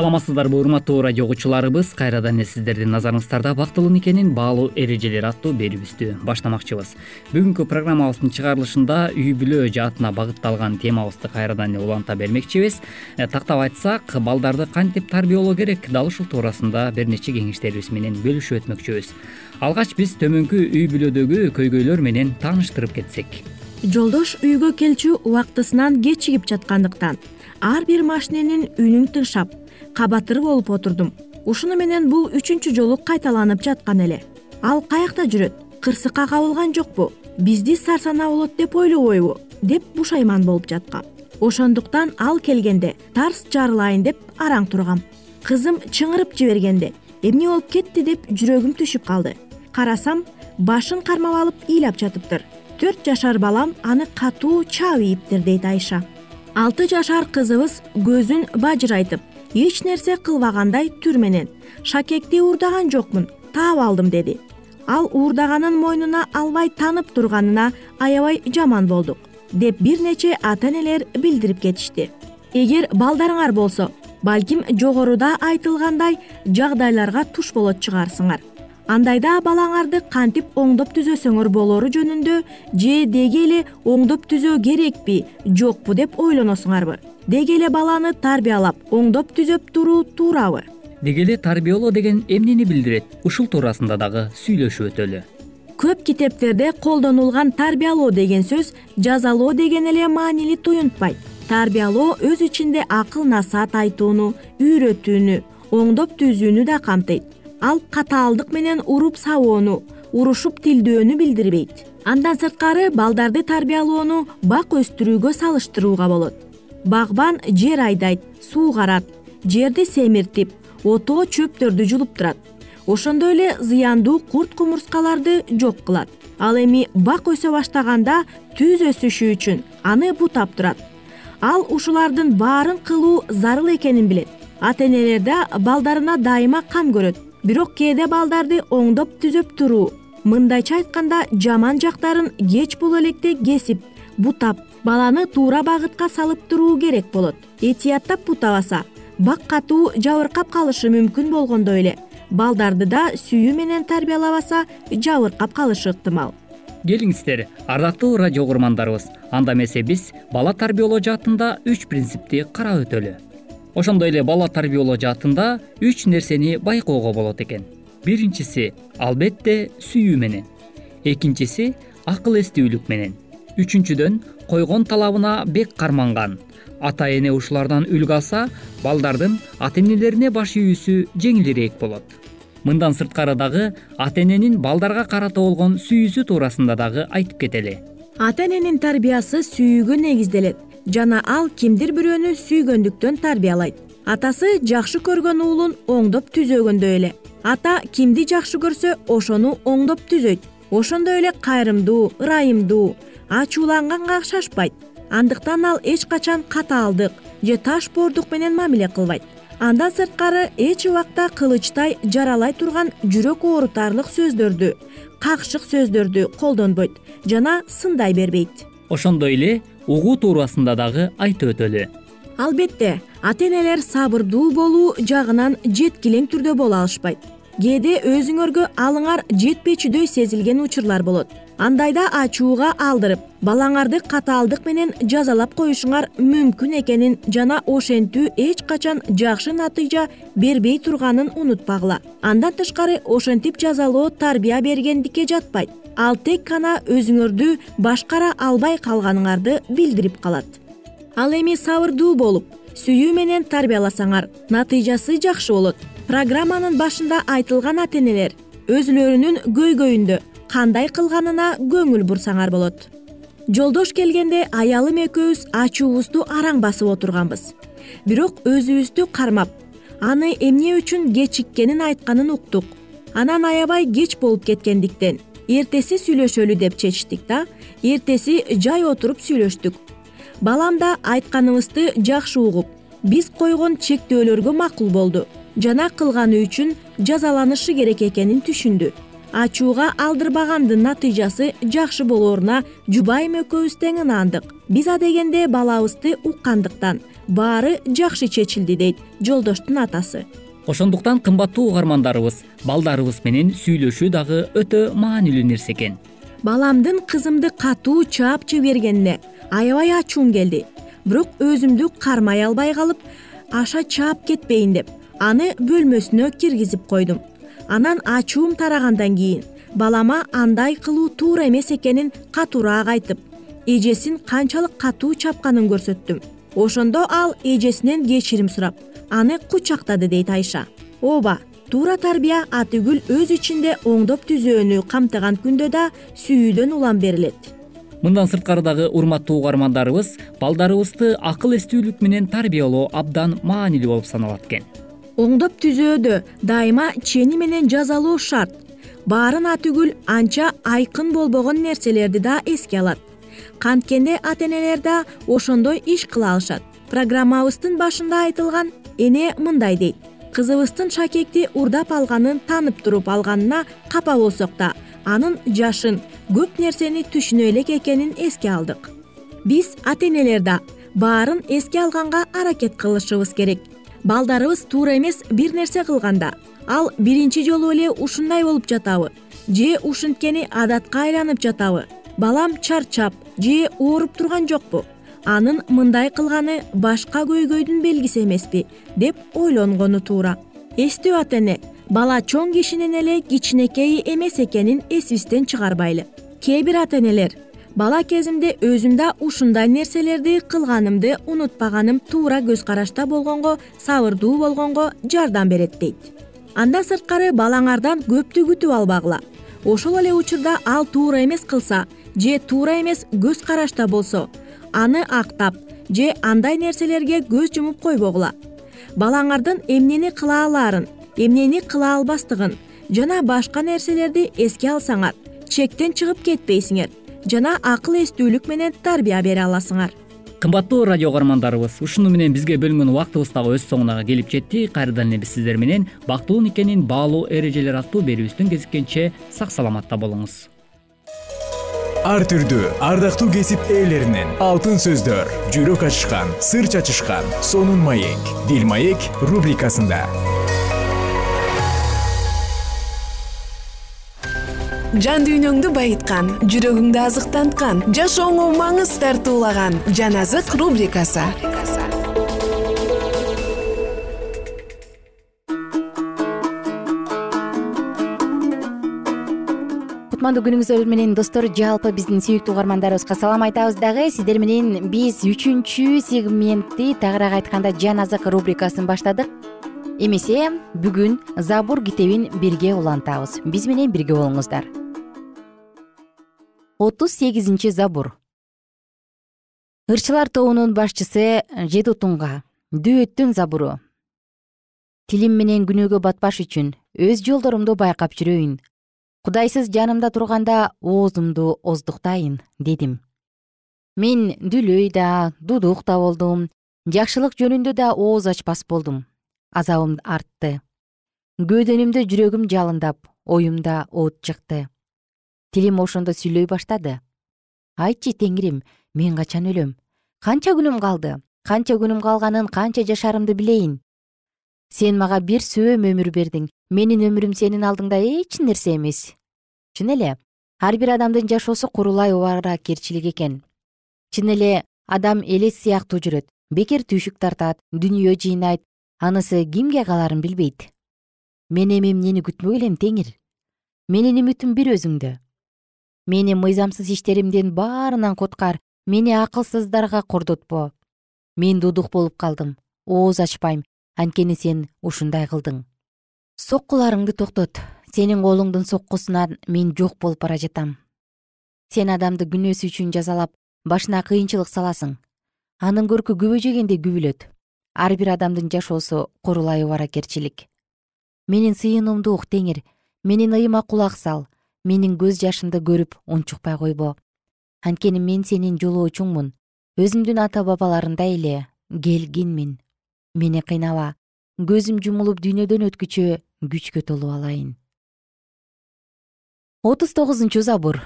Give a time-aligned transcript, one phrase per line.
[0.00, 6.94] саламатсыздарбы урматтуу радио угуучуларыбыз кайрадан эле сиздердин назарыңыздарда бактылуу никенин баалуу эрежелери аттуу берүүбүздү баштамакчыбыз.
[7.34, 12.80] Бүгүнкү программабыздын чыгарылышында үй бүлө жаатына багытталган темабызды кайрадан эле уланта бермекчибиз.
[13.18, 15.90] Э, тактап айтсак балдарды кантип тарбиялоо керек?
[15.92, 19.12] Дал ушул туурасында бир нече кеңештерибиз менен бөлүшүп өтмөкчүбүз.
[19.60, 23.42] Алгач биз төмөнкү үй бүлөдөгү көйгөйлөр менен тааныштырып кетсек.
[23.84, 27.20] Жолдош үйгө келчү убактысынан кечигип жаткандыктан
[27.60, 29.60] ар бир машиненин үнүн тыңшап
[29.94, 31.12] кабатыр болуп отурдум.
[31.46, 34.22] Ушуну менен бул үчүнчү жолу кайталанып жаткан эле.
[34.62, 37.12] Ал каякта жүрөт кырсыкка кабылган жокпу.
[37.38, 41.02] Бизди сарсанаа болот деп ойлобойбу деп бушайман болуп жаткам.
[41.40, 45.00] Ошондуктан ал келгенде тарс жарылайын деп араң тургам.
[45.42, 46.92] Кызым чыңырып жибергенде
[47.22, 48.04] эмне болуп кетти?
[48.04, 49.36] деп жүрөгүм түшүп калды.
[49.72, 50.24] Карасам
[50.58, 52.44] башын кармап алып ыйлап жатыптыр.
[52.80, 56.02] Төрт жашар балам аны катуу чаап ийиптир дейт айша.
[56.54, 59.20] Алты жашар кызыбыз көзүн бажырайтып
[59.54, 61.16] эч нерсе кылбагандай түр
[61.82, 64.38] шакекти уурдаган жокмун таап алдым деди.
[64.86, 69.18] Ал уурдаганын мойнуна албай танып турганына аябай жаман болдук
[69.52, 72.10] деп бир нече ата энелер билдирип кетишти.
[72.54, 73.90] Эгер балдарыңар болсо
[74.22, 78.40] балким жогоруда айтылгандай жагдайларга туш болот чыгарсыңар.
[78.88, 82.40] Андайда балаңарды кантип оңдоп түзөсөңөр болору жөнүндө
[82.74, 86.98] же деги эле оңдоп түзөө керекпи жокпу деп ойлоносуңарбы
[87.30, 90.64] деги эле баланы тарбиялап оңдоп түзөп туруу туурабы.
[91.02, 93.04] Деги эле тарбиялоо деген эмнени билдирет?
[93.24, 95.20] Ушул туурасында дагы сүйлөшүп өтөлү.
[95.78, 101.16] Көп китептерде колдонулган тарбиялоо деген сөз жазалоо деген эле маанилүү туюнтпайт.
[101.48, 105.38] Тарбиялоо өз ичинде акыл насаат айтууну үйрөтүүнү
[105.70, 107.24] оңдоп түзүүнү да камтыйт.
[107.60, 109.82] Ал катаалдык менен уруп сабоону
[110.12, 111.86] урушуп тилдөөнү билдирбейт.
[112.04, 116.49] Андан сырткары балдарды тарбиялоону бак өстүрүүгө салыштырууга болот
[116.84, 119.04] багбан жер айдайт суугарат
[119.44, 120.52] жерди семиртип
[120.84, 122.36] отоо чөптөрдү жулуп турат.
[122.86, 126.08] Ошондой эле зыяндуу курт кумурскаларды жок кылат.
[126.38, 128.24] Ал эми бак өсө баштаганда
[128.58, 130.78] түз өсүшү үчүн аны бутап турат.
[131.40, 134.28] Ал ушулардын баарын кылуу зарыл экенин билет.
[134.60, 137.16] Ата энелер да балдарына дайыма кам көрөт.
[137.44, 139.92] Бирок кээде балдарды оңдоп түзөп туруу.
[140.24, 143.80] Мындайча айтканда жаман жактарын кеч боло электе кесип
[144.18, 147.36] бутап баланы туура багытка салып туруу керек болот.
[147.60, 148.84] Этияттап бутабаса
[149.18, 151.96] бак катуу жабыркап калышы мүмкүн болгондой эле.
[152.30, 156.34] Балдарды да сүйүү менен тарбиялабаса жабыркап калышы ыктымал
[156.86, 163.16] келиңиздер ардактуу радио угурмандарыбыз анда эмесе биз бала тарбиялоо жаатында үч принципти карап өтөлү.
[163.74, 167.66] Ошондой эле бала тарбиялоо жаатында үч нерсени байкоого болот экен.
[168.04, 170.46] Биринчиси албетте сүйүү менен.
[171.04, 171.74] Экинчиси
[172.06, 173.14] акыл эстүүлүк менен
[173.62, 176.38] үчүнчүдөн койгон талабына бек карманган.
[176.80, 178.48] Ата эне ушулардан үлгү алса
[178.82, 182.02] балдардын ата энелерине баш ийүүсү жеңилирээк болот.
[182.64, 187.78] Мындан сырткары дагы ата эненин балдарга карата болгон сүйүүсү туурасында дагы айтып кетели.
[188.18, 193.76] Ата эненин тарбиясы сүйүүгө негизделет жана ал кимдир бирөөнү сүйгөндүктөн тарбиялайт.
[194.06, 197.12] Атасы жакшы көргөн уулун оңдоп түзөгөндөй эле.
[197.44, 200.40] Ата кимди жакшы көрсө ошону оңдоп түзөйт.
[200.70, 202.96] Ошондой эле кайрымдуу ырайымдуу
[203.30, 204.72] ачууланганга шашпайт
[205.18, 209.22] андыктан ал эч качан катаалдык же таш боордук менен мамиле кылбайт.
[209.60, 214.68] Андан сырткары эч убакта кылычтай жаралай турган жүрөк оорутарлык сөздөрдү
[215.20, 216.92] какшык сөздөрдү колдонбойт
[217.26, 218.66] жана сындай бербейт.
[218.88, 221.86] Ошондой эле угуу туурасында дагы айтып өтөлү.
[222.38, 227.18] Албетте ата энелер сабырдуу болуу жагынан жеткилең түрдө боло алышпайт.
[227.60, 231.28] Кээде өзүңөргө алыңар жетпечүдөй сезилген учурлар болот
[231.60, 239.52] андайда ачууга алдырып балаңарды катаалдык менен жазалап коюшуңар мүмкүн экенин жана ошентүү эч качан жакшы
[239.52, 242.00] натыйжа бербей турганын унутпагыла.
[242.22, 245.68] Андан тышкары ошентип жазалоо тарбия бергендикке жатпайт.
[245.96, 250.46] Ал тек гана өзүңөрдү башкара албай калганыңарды билдирип калат.
[251.16, 255.76] Ал эми сабырдуу болуп сүйүү менен тарбияласаңар натыйжасы жакшы болот.
[256.08, 258.32] Программанын башында айтылган ата энелер
[258.70, 260.20] өзүлөрүнүн көйгөйүндө
[260.50, 262.88] кандай кылганына көңүл бурсаңар болот.
[263.54, 267.52] Жолдош келгенде аялым экөөбүз ачуубузду араң басып отурганбыз.
[268.06, 269.52] Бирок өзүбүздү кармап
[270.00, 272.64] аны эмне үчүн кечиккенин айтканын уктук.
[273.14, 277.44] Анан аябай кеч болуп кеткендиктен эртеси сүйлөшөлү деп чечтик да
[277.82, 279.74] эртеси жай отуруп сүйлөштүк.
[280.40, 282.66] Балам да айтканыбызды жакшы угуп
[283.02, 285.26] биз койгон чектөөлөргө макул болду.
[285.56, 288.90] Жана кылганы үчүн жазаланышы керек экенин түшүндү
[289.32, 297.00] ачууга алдырбагандын натыйжасы жакшы болооруна жубайым экөөбүз тең ынаандык биз адегенде балабызды уккандыктан.
[297.28, 300.26] Баары жакшы чечилди дейт жолдоштун атасы.
[300.66, 305.98] Ошондуктан кымбаттуу угармандарыбыз балдарыбыз менен сүйлөшүү дагы өтө маанилүү нерсе экен.
[306.42, 310.64] Баламдын кызымды катуу чаап жибергенине аябай ачуум келди.
[311.04, 312.98] Бирок өзүмдү кармай албай калып
[313.52, 317.20] аша чаап кетпейин деп аны бөлмөсүнө киргизип койдум
[317.74, 319.42] анан ачуум тарагандан кийин
[319.74, 323.18] балама андай кылуу туура эмес экенин катуураак айтып
[323.66, 326.18] эжесин канчалык катуу чапканын көрсөттүм.
[326.56, 328.74] Ошондо ал эжесинен кечирим сурап
[329.10, 330.66] аны кучактады дейт айша.
[331.00, 331.38] Ооба
[331.70, 337.38] туура тарбия атүгүл өз ичинде оңдоп түзөөнү камтыган күндө да сүйүүдөн улам берилет.
[338.02, 344.64] Мындан сырткары дагы урматтуу угармандарыбыз балдарыбызды акыл эстүүлүк менен тарбиялоо абдан маанилүү болуп саналат экен
[345.16, 348.52] оңдоп түзөөдө дайыма чени менен жазалоо шарт.
[349.06, 352.98] Баарына түгүл анча айкын болбогон нерселерди да эске алат.
[353.58, 356.62] Канткенде ата энелер да ошондой иш кыла алышат.
[356.90, 359.96] Программабыздын башында айтылган эне мындай дейт.
[360.32, 367.48] Кызыбыздын шакекти урдап алганын таанып туруп алганына капа болсок да анын жашын көп нерсени түшүнө
[367.50, 368.90] элек экенин эске алдык.
[369.44, 370.60] Биз ата энелер да
[370.94, 373.58] баарын эске алганга аракет кылышыбыз керек
[374.04, 376.34] балдарыбыз туура эмес бир нерсе кылганда.
[376.66, 379.10] Ал биринчи жолу эле ушундай болуп жатабы.
[379.48, 381.84] Же ушинткени адатка айланып жатабы.
[382.16, 384.84] Балам чарчап же ооруп турган жокпу.
[385.24, 390.38] Анын мындай кылганы башка көйгөйдүн белгиси эмеспи деп ойлонгону туура.
[390.76, 391.58] Эстүү ата эне
[391.90, 396.06] бала чоң кишинен эле кичинекей эмес экенин эсибизден чыгарбайлы.
[396.40, 397.36] Кээ бир ата энелер
[397.80, 405.48] бала кезимде өзүм да ушундай нерселерди кылганымды унутпаганым туура көз карашта болгонго сабырдуу болгонго жардам
[405.48, 405.96] берет дейт.
[406.54, 409.20] Андан сырткары балаңардан көптү күтүп албагыла.
[409.64, 414.28] Ошол эле учурда ал туура эмес кылса же туура эмес көз карашта болсо
[414.72, 415.56] аны актап
[415.88, 418.34] же андай нерселерге көз жумуп койбогула.
[418.96, 422.58] Балаңардын эмнени кыла алаарын эмнени кыла албастыгын
[422.90, 425.14] жана башка нерселерди эске алсаңар
[425.48, 426.90] чектен чыгып кетпейсиңер
[427.26, 429.92] жана акыл эстүүлүк менен тарбия бере аласыңар.
[430.40, 434.66] Кымбаттуу радио каармандарыбыз ушуну менен бизге бөлүнгөн убактыбыз дагы өз соңуна келип жетти.
[434.72, 440.48] Кайрадан эле биз сиздер менен бактылуу никенин баалуу эрежелери аттуу берүүбүздөн кезишкенче сак саламатта болуңуз.
[442.08, 449.10] Ар түрдүү ардактуу кесип ээлеринен алтын сөздөр жүрөк ачышкан сыр чачышкан сонун маек дил маек
[449.20, 450.06] рубрикасында
[454.98, 461.22] жан дүйнөңдү байыткан жүрөгүңдү азыктанткан жашооңо маңыз тартуулаган жан азык рубрикасы.
[470.10, 474.08] Кутмандуу күнүңүздөр менен достор жалпы биздин сүйүктүү угармандарыбызга салам айтабыз дагы.
[474.10, 479.30] Сиздер менен биз үчүнчү сегментти тагыраак айтканда жан азык рубрикасын баштадык.
[480.00, 483.38] Эмесе бүгүн забур китебин бирге улантабыз.
[483.44, 484.79] Биз менен бирге болуңуздар
[486.80, 488.16] отуз сегизинчи забур.
[489.86, 492.40] Ырчылар тобунун башчысы жедутунга
[492.72, 493.74] дөөттүн забуру.
[495.04, 498.56] Тилим менен күнөөгө батпаш үчүн өз жолдорумду байкап жүрөйүн.
[499.28, 503.00] Кудайсыз жанымда турганда оозумду оздуктайын дедим.
[504.00, 506.48] Мен дүлөй да дудук да болдум
[506.88, 509.04] жакшылык жөнүндө да ооз ачпас болдум.
[509.52, 510.62] Азабым артты.
[511.36, 514.70] Көөдөнүмдө жүрөгүм жалындап оюмда от чыкты
[515.50, 517.00] тилим ошондо сүйлөй баштады.
[517.76, 518.62] Айтчы теңирим
[518.94, 519.74] мен качан өлөм?
[520.22, 521.16] Канча күнүм калды?
[521.42, 523.80] Канча күнүм калганын канча жашарымды билейин?
[524.70, 526.48] Сен мага бир сөөм өмүр бердиң.
[526.70, 529.14] Менин өмүрүм сенин алдыңда эч нерсе эмес.
[529.74, 530.16] Чын эле
[530.60, 533.42] ар бир адамдын жашоосу курулай убаракерчилик экен.
[534.14, 538.62] Чын эле адам элес сыяктуу жүрөт бекер түйшүк тартат дүнүйө жыйнайт
[539.00, 540.70] анысы кимге каларын билбейт.
[541.50, 543.16] Мен эми эмнени күтмөк элем теңир?
[543.88, 545.16] Менин үмүтүм бир өзүңдө
[546.12, 550.72] мени мыйзамсыз иштеримдин баарынан куткар мени акылсыздарга кордотпо.
[551.36, 552.56] Мен дудук болуп калдым.
[552.86, 553.64] Ооз ачпайм.
[553.96, 555.64] Анткени сен ушундай кылдың.
[556.36, 557.60] Соккуларыңды токтот.
[557.94, 560.76] Сенин колуңдун соккусунан мен жок болуп бара жатам.
[561.72, 563.32] Сен адамды күнөөсү үчүн жазалап
[563.64, 564.96] башына кыйынчылык саласың.
[565.60, 567.28] Анын көркү күбө жегенде күбүлөт.
[567.74, 570.50] Ар бир адамдын жашоосу курулай убаракерчилик
[571.30, 572.64] менин сыйынуумду ук теңир.
[573.04, 574.26] Менин ыйыма кулак сал
[574.64, 576.96] менин көз жашымды көрүп унчукпай койбо.
[577.62, 579.32] Анткени мен сенин жолоочуңмун.
[579.80, 582.58] Өзүмдүн ата бабаларымдай эле келгинмин
[583.14, 583.94] мени кыйнава
[584.40, 587.54] көзүм жумулуп дүйнөдөн өткүчө күчкө толуп алайын.
[589.62, 590.80] Отуз тогузунчу забур.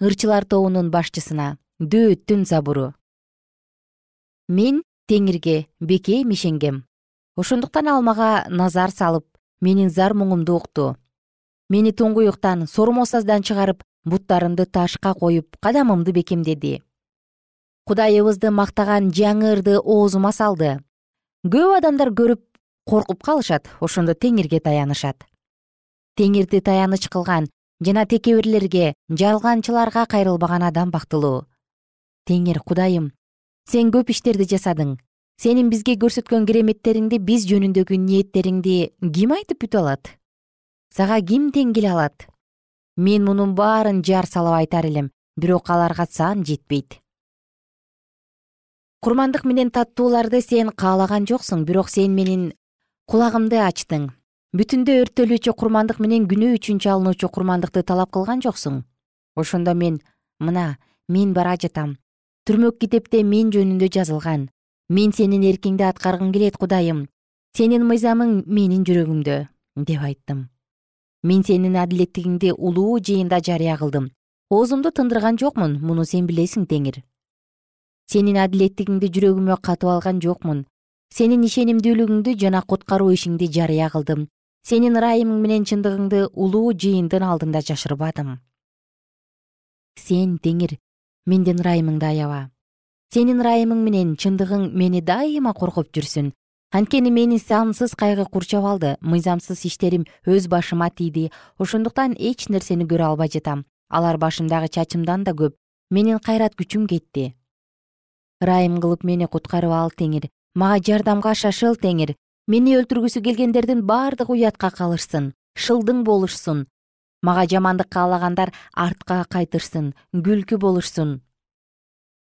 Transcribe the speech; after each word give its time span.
Ырчылар 0.00 0.44
тобунун 0.44 0.90
башчысына 0.90 1.56
дөөттүн 1.80 2.44
забуру. 2.44 2.92
Мен 4.48 4.82
теңирге 5.08 5.66
бекем 5.80 6.30
ишенгем. 6.30 6.84
Ошондуктан 7.36 7.88
ал 7.88 8.02
мага 8.02 8.46
назар 8.50 8.90
салып 8.90 9.26
менин 9.60 9.90
зар 9.90 10.12
муңумду 10.12 10.56
укту 10.60 10.96
мени 11.70 11.92
туңгуюктан 11.94 12.66
сормосаздан 12.66 13.44
чыгарып 13.46 13.84
буттарымды 14.04 14.66
ташка 14.66 15.14
коюп 15.14 15.56
кадамымды 15.62 16.12
бекемдеди. 16.12 16.80
Кудайыбызды 17.86 18.50
мактаган 18.50 19.10
жаңы 19.14 19.54
ырды 19.54 19.78
оозума 19.78 20.32
салды. 20.32 20.80
Көп 21.46 21.76
адамдар 21.78 22.10
көрүп 22.10 22.42
коркуп 22.90 23.22
калышат 23.22 23.70
ошондо 23.80 24.14
теңирге 24.14 24.60
таянышат. 24.60 25.24
Теңирди 26.18 26.60
таяныч 26.60 27.08
кылган 27.08 27.48
жана 27.80 28.04
текебирлерге 28.06 28.94
жалганчыларга 29.08 30.04
кайрылбаган 30.06 30.66
адам 30.66 30.90
бактылуу. 30.90 31.46
Теңир 32.26 32.60
кудайым 32.66 33.12
сен 33.70 33.94
көп 33.94 34.10
иштерди 34.10 34.48
жасадың. 34.50 34.98
Сенин 35.40 35.70
бизге 35.70 35.94
көрсөткөн 35.96 36.44
кереметтериңди 36.44 37.16
биз 37.24 37.46
жөнүндөгү 37.48 37.96
ниеттериңди 37.96 38.90
ким 39.14 39.32
айтып 39.32 39.62
бүтө 39.64 39.78
алат 39.80 40.10
сага 40.94 41.20
ким 41.22 41.50
тең 41.54 41.72
келе 41.74 41.92
алат? 41.94 42.26
Мен 42.96 43.24
мунун 43.24 43.54
баарын 43.54 44.02
жар 44.04 44.26
салып 44.26 44.58
айтар 44.58 44.86
элем 44.86 45.10
бирок 45.40 45.70
аларга 45.70 46.06
сан 46.06 46.44
жетпейт. 46.44 46.98
Курмандык 49.00 49.44
менен 49.44 49.70
таттууларды 49.70 50.42
сен 50.42 50.72
каалаган 50.76 51.24
жоксуң 51.30 51.64
бирок 51.64 51.88
сен 51.88 52.12
менин 52.14 52.50
кулагымды 53.08 53.62
ачтың. 53.64 54.10
Бүтүндөй 54.52 55.00
өрттөлүүчү 55.04 55.54
курмандык 55.56 56.02
менен 56.02 56.26
күнөө 56.28 56.58
үчүн 56.58 56.82
чалынуучу 56.84 57.30
курмандыкты 57.30 57.82
талап 57.86 58.10
кылган 58.10 58.42
жоксуң. 58.44 58.82
Ошондо 59.36 59.74
мен 59.74 60.00
мына 60.40 60.76
мен 61.08 61.32
бара 61.32 61.56
жатам. 61.56 61.96
Түрмөк 62.44 62.80
китепте 62.82 63.22
мен 63.22 63.54
жөнүндө 63.54 63.88
жазылган. 63.94 64.48
Мен 64.90 65.12
сенин 65.12 65.46
эркиңди 65.46 65.86
аткаргым 65.86 66.32
келет 66.34 66.58
кудайым. 66.58 67.06
Сенин 67.56 67.86
мыйзамың 67.86 68.42
менин 68.46 68.84
жүрөгүмдө 68.84 69.44
деп 69.86 70.02
айттым 70.02 70.48
мен 71.22 71.44
сенин 71.44 71.76
адилеттигиңди 71.76 72.52
улуу 72.56 72.98
жыйында 72.98 73.40
жарыя 73.48 73.76
кылдым. 73.80 74.10
Оозумду 74.50 74.90
тындырган 74.90 75.38
жокмун 75.38 75.78
муну 75.80 76.04
сен 76.04 76.26
билесиң 76.26 76.66
теңир. 76.66 77.02
Сенин 78.10 78.38
адилеттигиңди 78.44 79.10
жүрөгүмө 79.16 79.56
катып 79.62 79.90
алган 79.94 80.20
жокмун. 80.20 80.64
Сенин 81.14 81.42
ишенимдүүлүгүңдү 81.46 82.36
жана 82.44 82.62
куткаруу 82.62 83.10
ишиңди 83.14 83.50
жарыя 83.56 83.90
кылдым. 83.90 84.28
Сенин 84.66 84.96
ырайымың 85.00 85.40
менен 85.42 85.66
чындыгыңды 85.66 86.26
улуу 86.34 86.72
жыйындын 86.72 87.26
алдында 87.26 87.62
жашырбадым. 87.66 88.38
Сен 89.98 90.38
теңир 90.42 90.78
менден 91.26 91.60
ырайымыңды 91.62 92.06
аяба 92.06 92.48
сенин 93.14 93.40
ырайымың 93.42 93.80
менен 93.84 94.10
чындыгың 94.22 94.68
мени 94.80 95.00
дайыма 95.02 95.52
коргоп 95.60 95.88
жүрсүн 95.96 96.30
анткени 96.70 97.10
мени 97.10 97.38
сансыз 97.38 97.94
кайгы 97.94 98.24
курчап 98.24 98.64
алды. 98.64 98.96
Мыйзамсыз 99.00 99.64
иштерим 99.64 100.06
өз 100.26 100.48
башыма 100.48 100.90
тийди. 100.90 101.30
Ошондуктан 101.58 102.14
эч 102.18 102.48
нерсени 102.48 102.84
көрө 102.84 103.10
албай 103.10 103.28
жатам. 103.28 103.66
Алар 103.88 104.18
башымдагы 104.18 104.68
чачымдан 104.68 105.24
да 105.24 105.32
көп. 105.32 105.56
Менин 105.90 106.18
кайрат 106.18 106.54
күчүм 106.54 106.86
кетти. 106.86 107.34
Ырайым 108.42 108.80
кылып 108.80 109.04
мени 109.04 109.26
куткарып 109.26 109.72
ал 109.72 109.90
теңир. 109.90 110.30
Мага 110.54 110.82
жардамга 110.82 111.34
шашыл 111.34 111.76
теңир. 111.76 112.14
Мени 112.46 112.78
өлтүргүсү 112.78 113.22
келгендердин 113.22 113.84
бардыгы 113.86 114.32
уятка 114.32 114.70
калышсын 114.70 115.34
шылдың 115.60 116.04
болушсун 116.06 116.66
мага 117.22 117.44
жамандык 117.52 117.90
каалагандар 117.92 118.52
артка 118.72 119.24
кайтышсын 119.34 119.92
күлкү 120.12 120.58
болушсун 120.64 121.20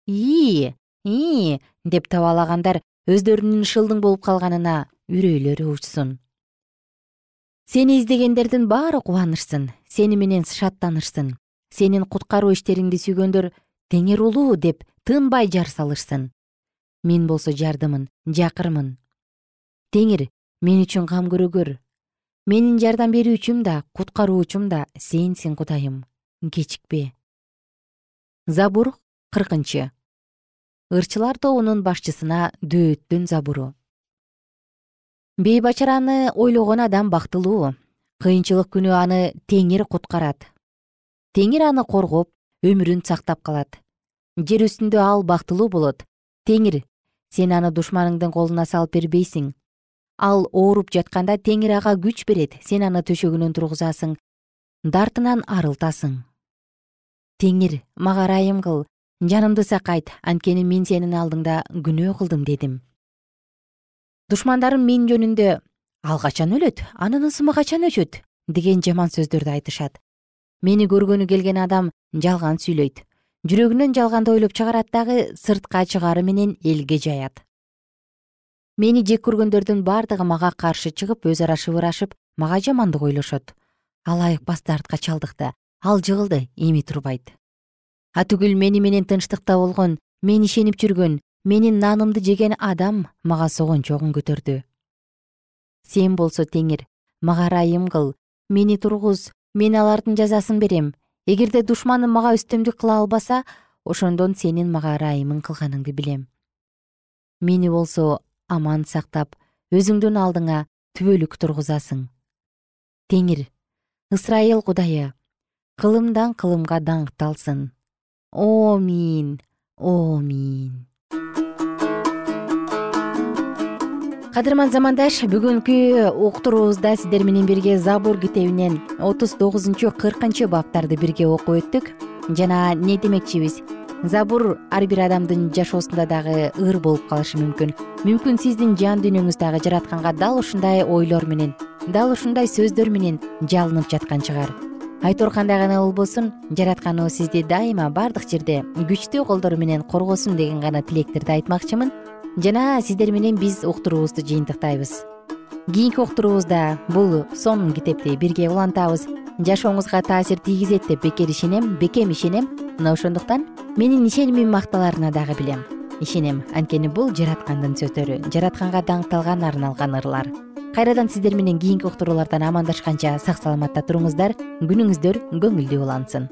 ии 0.06 0.74
ии 1.04 1.60
деп 1.84 2.08
табалагандар 2.08 2.80
өздөрүнүн 3.06 3.64
шылдың 3.70 4.00
болуп 4.02 4.24
калганына 4.26 4.86
үрөйлөрү 5.12 5.66
учсун. 5.70 6.18
Сени 7.66 8.00
издегендердин 8.00 8.66
баары 8.70 9.00
кубанышсын 9.00 9.70
сени 9.88 10.16
менен 10.18 10.44
шаттанышсын 10.44 11.34
сенин 11.70 12.06
куткаруу 12.06 12.52
иштериңди 12.54 12.98
сүйгөндөр 13.02 13.50
теңир 13.90 14.22
улуу 14.26 14.56
деп 14.56 14.84
тынбай 15.06 15.50
жар 15.50 15.70
салышсын 15.70 16.30
мен 17.06 17.26
болсо 17.26 17.54
жардымын 17.54 18.08
жакырмын. 18.26 18.96
Теңир 19.94 20.28
мен 20.62 20.82
үчүн 20.82 21.06
кам 21.06 21.30
көрөгөр. 21.30 21.76
Менин 22.46 22.78
жардам 22.82 23.14
берүүчүм 23.14 23.62
да 23.66 23.82
куткаруучум 23.94 24.68
да 24.68 24.86
сенсиң 24.98 25.54
кудайым. 25.58 26.04
Кечикпе 26.52 27.12
забур 28.46 28.92
кыркынчы 29.34 29.90
ырчылар 30.90 31.38
тобунун 31.38 31.82
башчысына 31.82 32.52
дөөттүн 32.62 33.26
забуру. 33.26 33.74
Бейбачараны 35.36 36.30
ойлогон 36.32 36.80
адам 36.80 37.10
бактылуу. 37.10 37.74
Кыйынчылык 38.22 38.70
күнү 38.72 38.94
аны 38.96 39.34
теңир 39.50 39.84
куткарат. 39.84 40.46
Теңир 41.34 41.68
аны 41.68 41.84
коргоп 41.84 42.30
өмүрүн 42.64 43.02
сактап 43.04 43.42
калат. 43.42 43.82
Жер 44.38 44.64
үстүндө 44.64 45.02
ал 45.02 45.22
бактылуу 45.22 45.68
болот. 45.68 46.06
Теңир 46.46 46.84
сен 47.34 47.52
аны 47.52 47.72
душманыңдын 47.74 48.32
колуна 48.32 48.64
салып 48.64 48.94
бербейсиң. 48.96 49.52
Ал 50.16 50.46
ооруп 50.52 50.94
жатканда 50.94 51.36
теңир 51.36 51.76
ага 51.82 51.96
күч 52.00 52.24
берет. 52.24 52.56
Сен 52.64 52.86
аны 52.86 53.02
төшөгүнөн 53.02 53.52
тургузасың 53.52 54.16
дартынан 54.84 55.42
арылтасың. 55.46 56.22
Теңир 57.42 57.82
мага 57.96 58.24
ырайым 58.24 58.62
кыл 58.62 58.86
жанымды 59.20 59.62
сакайт 59.64 60.10
анткени 60.22 60.62
мен 60.64 60.84
сенин 60.84 61.14
алдыңда 61.16 61.62
күнөө 61.72 62.18
кылдым 62.18 62.44
дедим. 62.44 62.82
Душмандарым 64.28 64.84
мен 64.84 65.06
жөнүндө 65.08 65.60
ал 66.04 66.18
качан 66.20 66.52
өлөт 66.52 66.82
анын 66.94 67.24
ысымы 67.30 67.54
качан 67.56 67.86
өчөт 67.88 68.20
деген 68.48 68.82
жаман 68.84 69.08
сөздөрдү 69.08 69.54
айтышат. 69.54 69.96
Мени 70.60 70.84
көргөнү 70.84 71.26
келген 71.30 71.56
адам 71.56 71.90
жалган 72.12 72.60
сүйлөйт 72.60 73.06
жүрөгүнөн 73.48 73.96
жалганды 73.96 74.34
ойлоп 74.36 74.52
чыгарат 74.52 74.92
дагы 74.92 75.32
сыртка 75.40 75.86
чыгаары 75.86 76.22
менен 76.22 76.58
элге 76.62 76.98
жаят. 76.98 77.40
Мени 78.76 79.00
жек 79.00 79.24
көргөндөрдүн 79.24 79.80
бардыгы 79.80 80.28
мага 80.28 80.52
каршы 80.52 80.92
чыгып 80.92 81.24
өз 81.24 81.40
ара 81.40 81.56
шыбырашып 81.56 82.12
мага 82.36 82.60
жамандык 82.60 83.00
ойлошот. 83.00 83.54
Алайык 84.04 84.44
бастартка 84.44 84.98
чалдыкты 84.98 85.54
ал 85.80 86.04
жыгылды 86.04 86.50
эми 86.56 86.82
турбайт 86.82 87.32
атүгүл 88.16 88.54
мени 88.56 88.80
менен 88.80 89.04
тынчтыкта 89.04 89.58
болгон 89.60 89.98
мен 90.24 90.44
ишенип 90.48 90.78
жүргөн 90.80 91.18
менин 91.44 91.76
нанымды 91.78 92.22
жеген 92.24 92.54
адам 92.58 93.06
мага 93.22 93.48
согончогун 93.52 94.14
көтөрдү. 94.16 94.62
Сен 95.84 96.16
болсо 96.16 96.46
теңир 96.48 96.86
мага 97.20 97.50
ырайым 97.50 97.88
кыл 97.92 98.14
мени 98.48 98.78
тургуз 98.78 99.32
мен 99.54 99.76
алардын 99.76 100.16
жазасын 100.16 100.58
берем. 100.58 100.94
Эгерде 101.26 101.62
душманым 101.62 102.10
мага 102.16 102.32
үстөмдүк 102.38 102.80
кыла 102.80 103.02
албаса 103.02 103.44
ошондон 103.84 104.34
сенин 104.34 104.72
мага 104.72 104.96
ырайымың 104.96 105.44
кылганыңды 105.44 105.92
билем. 105.92 106.26
Мени 107.40 107.68
болсо 107.68 108.22
аман 108.48 108.88
сактап 108.88 109.36
өзүңдүн 109.70 110.16
алдыңа 110.16 110.64
түбөлүк 110.96 111.36
тургузасың. 111.36 112.08
Теңир 113.12 113.46
ысрайыл 114.10 114.62
кудайы 114.64 115.12
кылымдан 115.76 116.32
кылымга 116.32 116.80
даңкталсын 116.80 117.75
омин 118.36 119.40
омин. 119.80 120.86
Кадырман 124.34 124.68
замандаш 124.68 125.22
бүгүнкү 125.32 126.10
уктуруубузда 126.12 126.92
сиздер 127.00 127.24
менен 127.24 127.46
бирге 127.48 127.78
забур 127.78 128.20
китебинен 128.20 128.76
отуз 129.00 129.32
тогузунчу 129.40 129.88
кыркынчы 129.88 130.50
баптарды 130.52 131.00
бирге 131.00 131.26
окуп 131.26 131.56
өттүк. 131.56 131.88
Жана 132.36 132.74
эмне 132.74 132.98
демекчибиз? 133.00 133.62
Забур 134.04 134.58
ар 134.70 134.86
бир 134.86 135.06
адамдын 135.06 135.48
жашоосунда 135.56 136.04
дагы 136.06 136.52
ыр 136.60 136.78
болуп 136.78 137.08
калышы 137.08 137.40
мүмкүн. 137.40 137.72
Мүмкүн 138.04 138.36
сиздин 138.36 138.76
жан 138.76 139.00
дүйнөңүз 139.00 139.40
дагы 139.40 139.64
жаратканга 139.64 140.12
дал 140.12 140.44
ушундай 140.44 140.84
ойлор 140.84 141.24
менен 141.24 141.56
дал 141.88 142.12
ушундай 142.12 142.44
сөздөр 142.44 142.92
менен 142.92 143.20
жалынып 143.48 143.88
жаткан 143.88 144.20
чыгар 144.20 144.52
айтор 145.02 145.30
кандай 145.30 145.58
гана 145.58 145.80
болбосун 145.80 146.32
жаратканыбыз 146.50 147.16
сизди 147.16 147.42
дайыма 147.42 147.90
баардык 147.90 148.28
жерде 148.30 148.62
күчтүү 148.76 149.26
колдору 149.26 149.56
менен 149.56 149.82
коргосун 149.82 150.36
деген 150.36 150.60
гана 150.60 150.82
тилектерди 150.82 151.32
айтмакчымын. 151.32 151.92
Жана 152.36 152.80
сиздер 152.82 153.12
менен 153.12 153.36
биз 153.36 153.64
уктуруубузду 153.64 154.24
жыйынтыктайбыз. 154.26 155.04
Кийинки 155.72 156.00
уктуруубузда 156.00 156.78
бул 156.88 157.24
сонун 157.34 157.72
китепти 157.72 158.16
бирге 158.16 158.48
улантабыз. 158.50 159.06
Жашооңузга 159.38 160.02
таасир 160.02 160.38
тийгизет 160.38 160.88
деп 160.88 161.02
бекер 161.02 161.30
ишенем 161.30 161.76
бекем 161.76 162.10
ишенем. 162.10 162.48
Мына 162.78 162.92
ошондуктан 162.92 163.46
менин 163.76 164.06
ишенимим 164.06 164.50
макталарына 164.50 165.12
дагы 165.12 165.34
билем. 165.38 165.64
Ишенем 166.00 166.42
анткени 166.54 166.88
бул 166.88 167.14
жараткандын 167.14 167.76
сөздөрү 167.76 168.20
жаратканга 168.32 168.82
даңкталган 168.82 169.44
арналган 169.44 169.96
ырлар 169.96 170.45
кайрадан 170.76 171.08
сиздер 171.08 171.34
менен 171.34 171.58
кийинки 171.58 171.86
уктуруулардан 171.86 172.42
амандашканча 172.44 173.14
сак 173.16 173.38
саламатта 173.40 173.80
туруңуздар. 173.80 174.34
Күнүңүздөр 174.60 175.16
көңүлдүү 175.40 175.78
улансын. 175.80 176.26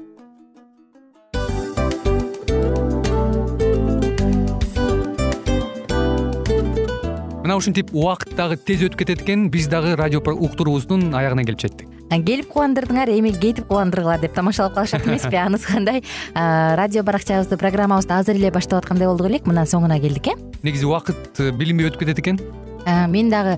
Мына 7.41 7.57
ушинтип 7.57 7.89
убакыт 7.89 8.35
дагы 8.37 8.59
тез 8.61 8.83
өтүп 8.85 9.01
кетет 9.01 9.23
экен 9.25 9.47
биз 9.49 9.65
дагы 9.65 9.95
радио 9.97 10.21
уктуруубуздун 10.21 11.09
аягына 11.17 11.41
келип 11.45 11.65
жеттик 11.65 11.89
келип 12.13 12.51
кубандырдыңар 12.53 13.09
эми 13.17 13.31
кетип 13.33 13.65
кубандыргыла 13.65 14.19
деп 14.21 14.33
тамашалап 14.37 14.75
калышат 14.75 15.07
эмеспи 15.07 15.35
анысы 15.41 15.73
кандай? 15.73 16.03
Радио 16.35 17.01
баракчабызды 17.03 17.57
программабызды 17.57 18.13
азыр 18.13 18.37
эле 18.37 18.51
баштап 18.51 18.83
аткандай 18.83 19.07
болдук 19.07 19.27
элек 19.31 19.49
мына 19.49 19.65
соңуна 19.65 19.97
келдик 19.99 20.27
э? 20.27 20.37
Негизи 20.61 20.85
убакыт 20.85 21.41
э, 21.41 21.51
билинбей 21.51 21.89
өтүп 21.89 22.05
кетет 22.05 22.21
экен 22.21 22.39
мен 22.85 23.29
дагы 23.29 23.57